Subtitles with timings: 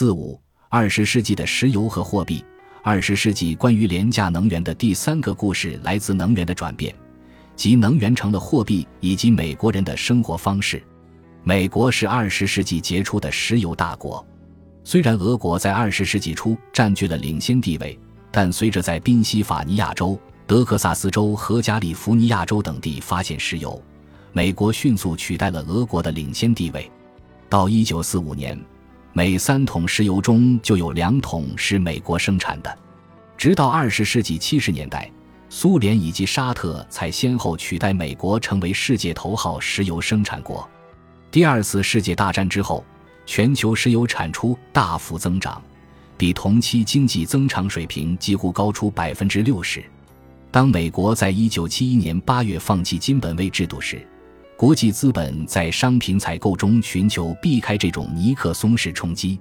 [0.00, 2.42] 四五二十世纪的石油和货币。
[2.82, 6.94] 二十世纪关于廉价能源的第三个故事来自能源的转变，
[7.54, 10.82] 即能源成了货币以及美国人的生活方式。
[11.44, 14.26] 美国是二十世纪杰出的石油大国，
[14.84, 23.78] 虽然俄国在二十世纪初占据了领先地位，但随着在宾夕法尼亚州、德克萨斯州和加利福尼亚州等地发现石油，
[24.32, 26.90] 美国迅速取代了俄国的领先地位。
[27.50, 28.58] 到一九四五年。
[29.12, 32.78] 每三桶石油中就有两桶是美国生产的，
[33.36, 35.10] 直到二十世纪七十年代，
[35.48, 40.68] 苏联以及沙特才先后取代美国成为世界头号石油生产国。
[41.28, 42.84] 第二次世界大战之后，
[43.26, 45.60] 全球石油产出大幅增长，
[46.16, 49.82] 比同期经济增长水平几乎高出百分之六十。
[50.52, 54.06] 当美国在一九七一年八月放弃金本位制度时，
[54.60, 59.40] 国际资本在商品采购中寻求避开这种尼克松式冲击。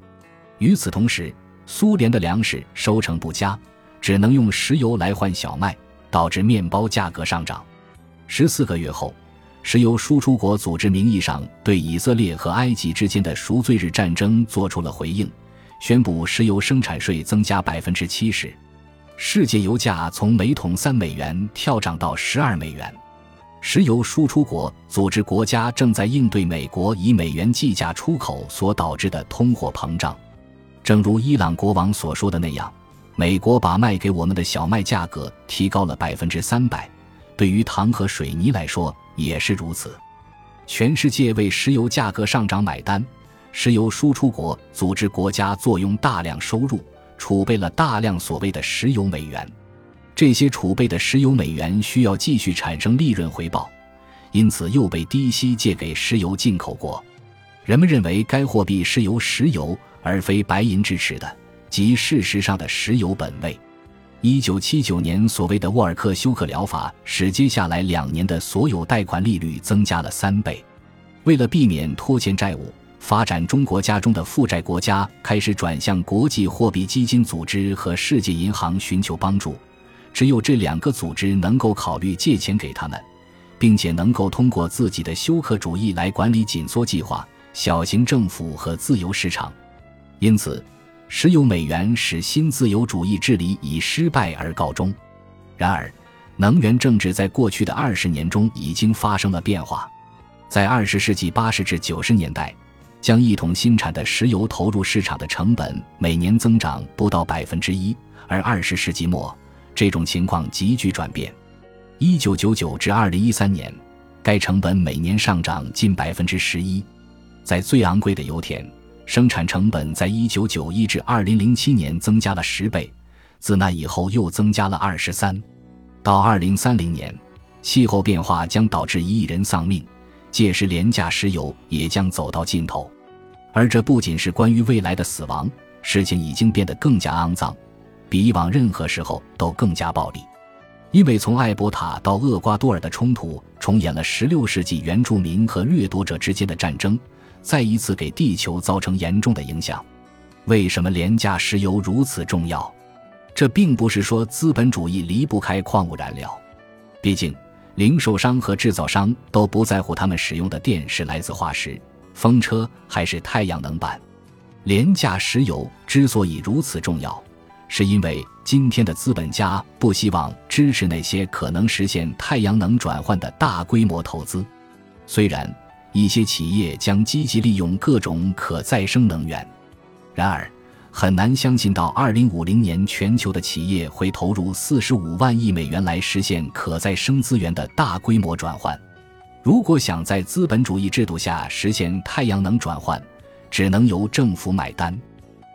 [0.60, 3.60] 与此同时，苏联的粮食收成不佳，
[4.00, 5.76] 只能用石油来换小麦，
[6.10, 7.62] 导致面包价格上涨。
[8.28, 9.14] 十四个月后，
[9.62, 15.30] 石油输出国组织名义上对以色列和埃及之间的赎罪日战争做出了回应，
[15.82, 18.54] 宣布石油生产税增加百分之七十，
[19.18, 22.90] 世界油价从每桶三美元跳涨到十二美元。
[23.62, 30.18] 石油输出国组织国家正在应对美国以美元计价出口所导致的通货膨胀。
[30.84, 32.72] 正如伊朗国王所说的那样，
[33.16, 36.90] 美国把卖给我们的小麦价格提高了百分之三百，
[37.36, 39.96] 对于糖和水泥来说也是如此。
[40.66, 43.06] 全世界为石油价格上涨买单，
[43.52, 46.80] 石油输出国组织国家坐拥大量收入，
[47.18, 49.48] 储备了大量所谓的石油美元。
[50.20, 53.72] 这些储备的石油美元需要继续产生利润回报，
[54.34, 57.02] 因此又被低息借给石油进口国。
[57.64, 61.38] 人们认为该货币是由石油而非白银支持的，
[61.70, 63.58] 即事实上的石油本位。
[64.20, 70.62] 一九七九年所谓的沃尔克休克疗法使接下来两年的所有贷款利率增加了三倍。
[71.24, 79.56] 为了避免拖欠债务，发展中国家中的负债国家开始转向国际货币基金组织和世界银行寻求帮助。
[80.20, 83.02] 只有这两个组织能够考虑借钱给他们，
[83.58, 89.50] 并且能够通过自己的休克主义来管理紧缩计划、小型政府和自由市场。
[90.20, 90.62] 因此，
[91.08, 94.94] 石油美元使新自由主义治理以失败而告终。
[95.56, 95.90] 然而，
[96.36, 99.90] 能源政治在过去的二十年中已经发生了变化。
[100.50, 102.54] 在二十世纪八十至九十年代，
[103.00, 107.96] 将一桶新产的石油投入市场的成本每年增长不到百分之一，
[108.28, 109.34] 而二十世纪末。
[109.74, 111.34] 这种情况急剧转变。
[111.98, 113.74] 一九九九至二零一三年，
[114.24, 116.84] 该成本每年上涨近百分之十一。
[117.44, 118.70] 在最昂贵的油田，
[119.06, 122.92] 生产成本在一九九一至二零零七年增加了十倍，
[123.40, 125.42] 自那以后又增加了二十三。
[126.04, 127.14] 到二零三零年，
[127.62, 129.86] 气候变化将导致一亿人丧命，
[130.32, 132.90] 届时廉价石油也将走到尽头。
[133.52, 135.50] 而这不仅是关于未来的死亡，
[135.82, 137.56] 事情已经变得更加肮脏。
[138.10, 140.22] 比以往任何时候都更加暴力，
[140.92, 147.00] 因为从艾伯塔到厄瓜多尔的冲突重演了16世纪原住民和掠夺者之间的战争，
[147.42, 149.84] 再一次给地球造成严重的影响。
[150.46, 152.74] 为什么廉价石油如此重要？
[153.36, 156.38] 这并不是说资本主义离不开矿物燃料，
[157.02, 157.34] 毕竟
[157.76, 161.80] 零售商和制造商都不在乎他们使用的电是来自化石、
[162.14, 164.02] 风车还是太阳能板。
[164.66, 167.24] 廉价石油之所以如此重要。
[167.70, 174.44] 是因为今天的资本家不希望支持那些可能实现太阳能转换的大规模投资。
[175.06, 175.56] 虽然
[175.94, 179.48] 一些企业将积极利用各种可再生能源，
[180.14, 180.52] 然而
[180.92, 188.78] 很难相信到2050年全球的企业会投入45万亿美元来实现可再生资源的大规模转换。
[189.44, 193.02] 如果想在资本主义制度下实现太阳能转换，
[193.50, 195.00] 只能由政府买单。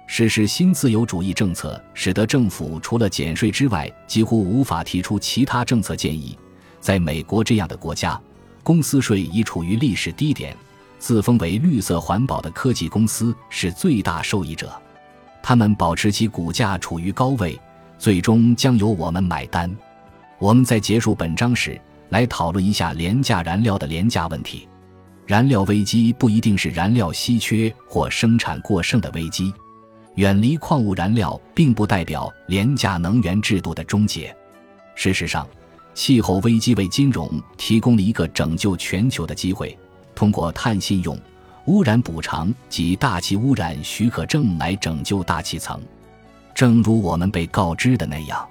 [0.06, 6.38] 实施新自由主义政策，使得政府除了减税之外，几乎无法提出其他政策建议。
[6.81, 8.20] 在美国这样的国家，
[8.62, 10.55] 公司税已处于历史低点，
[10.99, 14.70] 自封为绿色环保的科技公司是最大受益者，
[15.43, 17.58] 他们保持其股价处于高位，
[17.99, 19.75] 最终将由我们买单。
[20.38, 21.81] 我们在结束本章时，
[22.11, 24.69] 来讨论一下廉价燃料的廉价问题。
[25.26, 29.52] 燃料危机不一定是燃料稀缺或生产过剩的危机。
[30.16, 34.34] 远离矿物燃料并不代表廉价能源制度的终结。
[34.94, 35.46] 事实上，
[35.93, 39.76] 气候危机为金融提供了一个拯救全球的机会。
[40.14, 41.19] 通过碳信用，
[41.66, 45.81] 污染补偿及大气污染许可证来拯救大气层。
[46.55, 48.49] 正如我们被告知的那样，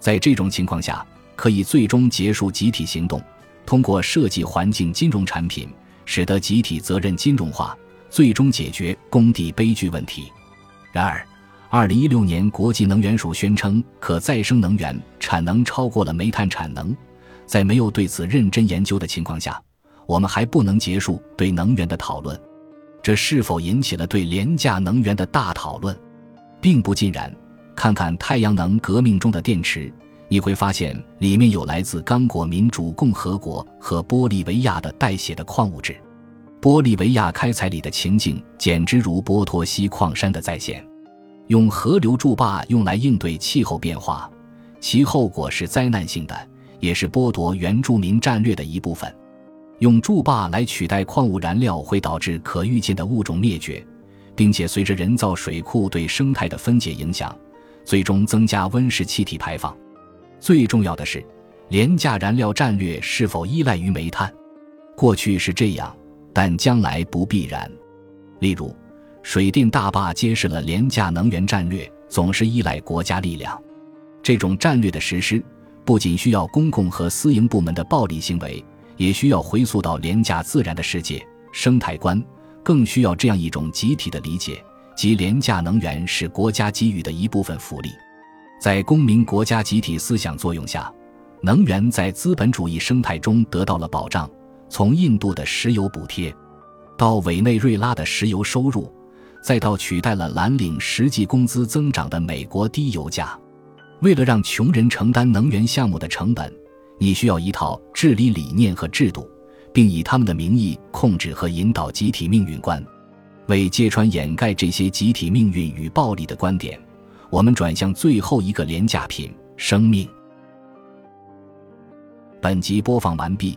[0.00, 3.22] 在这种情况下，可以最终结束集体行动，
[3.66, 5.68] 通过设计环境金融产品，
[6.06, 7.76] 使得集体责任金融化，
[8.08, 10.32] 最终解决工地悲剧问题。
[10.94, 11.26] 然而，
[11.70, 16.96] 二零一六年，国际能源署宣称，可再生能源产能超过了煤炭产能。
[17.46, 19.60] 在没有对此认真研究的情况下，
[20.06, 22.40] 我们还不能结束对能源的讨论。
[23.02, 25.98] 这是否引起了对廉价能源的大讨论？
[26.60, 27.34] 并不尽然。
[27.74, 29.92] 看看太阳能革命中的电池，
[30.28, 35.96] 你会发现里面有来自刚果民主共和国和玻利维亚的带血的矿物质。
[36.64, 40.82] 玻利维亚开采里的情景简直如波托西矿山的再现。
[41.48, 44.30] 用河流筑坝用来应对气候变化，
[44.80, 46.34] 其后果是灾难性的，
[46.80, 49.14] 也是剥夺原住民战略的一部分。
[49.80, 53.86] 用筑坝来取代矿物燃料会导致可预见的物种灭绝，
[54.34, 57.36] 并且随着人造水库对生态的分解影响，
[57.84, 59.76] 最终增加温室气体排放。
[60.40, 61.22] 最重要的是，
[61.68, 64.32] 廉价燃料战略是否依赖于煤炭？
[64.96, 65.94] 过去是这样，
[66.34, 67.70] 但将来不必然。
[68.40, 68.74] 例如，
[69.22, 73.58] 水电大坝揭示了廉价能源战略总是依赖国家力量。
[74.22, 75.42] 这种战略的实施，
[75.84, 78.62] 不仅需要公共和私营部门的暴力行为。
[78.96, 81.20] 也需要回溯到廉价自然的世界
[81.52, 82.22] 生态观，
[82.62, 84.62] 更需要这样一种集体的理解，
[84.96, 87.90] 即廉价能源是国家给予的一部分福利。
[88.60, 90.92] 在公民国家集体思想作用下，
[91.42, 94.30] 能源在资本主义生态中得到了保障。
[94.74, 96.34] 从印度的石油补贴，
[96.98, 98.92] 到委内瑞拉的石油收入，
[99.40, 103.38] 再到取代了蓝领实际工资增长的美国低油价，
[104.00, 106.52] 为了让穷人承担能源项目的成本。
[106.98, 109.30] 你需要一套治理理念和制度，
[109.72, 112.84] 并以他们的名义控制和引导集体命运观。
[113.46, 116.76] 为揭穿掩盖这些集体命运与暴力的观点，
[117.30, 120.08] 我们转向最后一个廉价品——生命。
[122.42, 123.56] 本集播放完毕，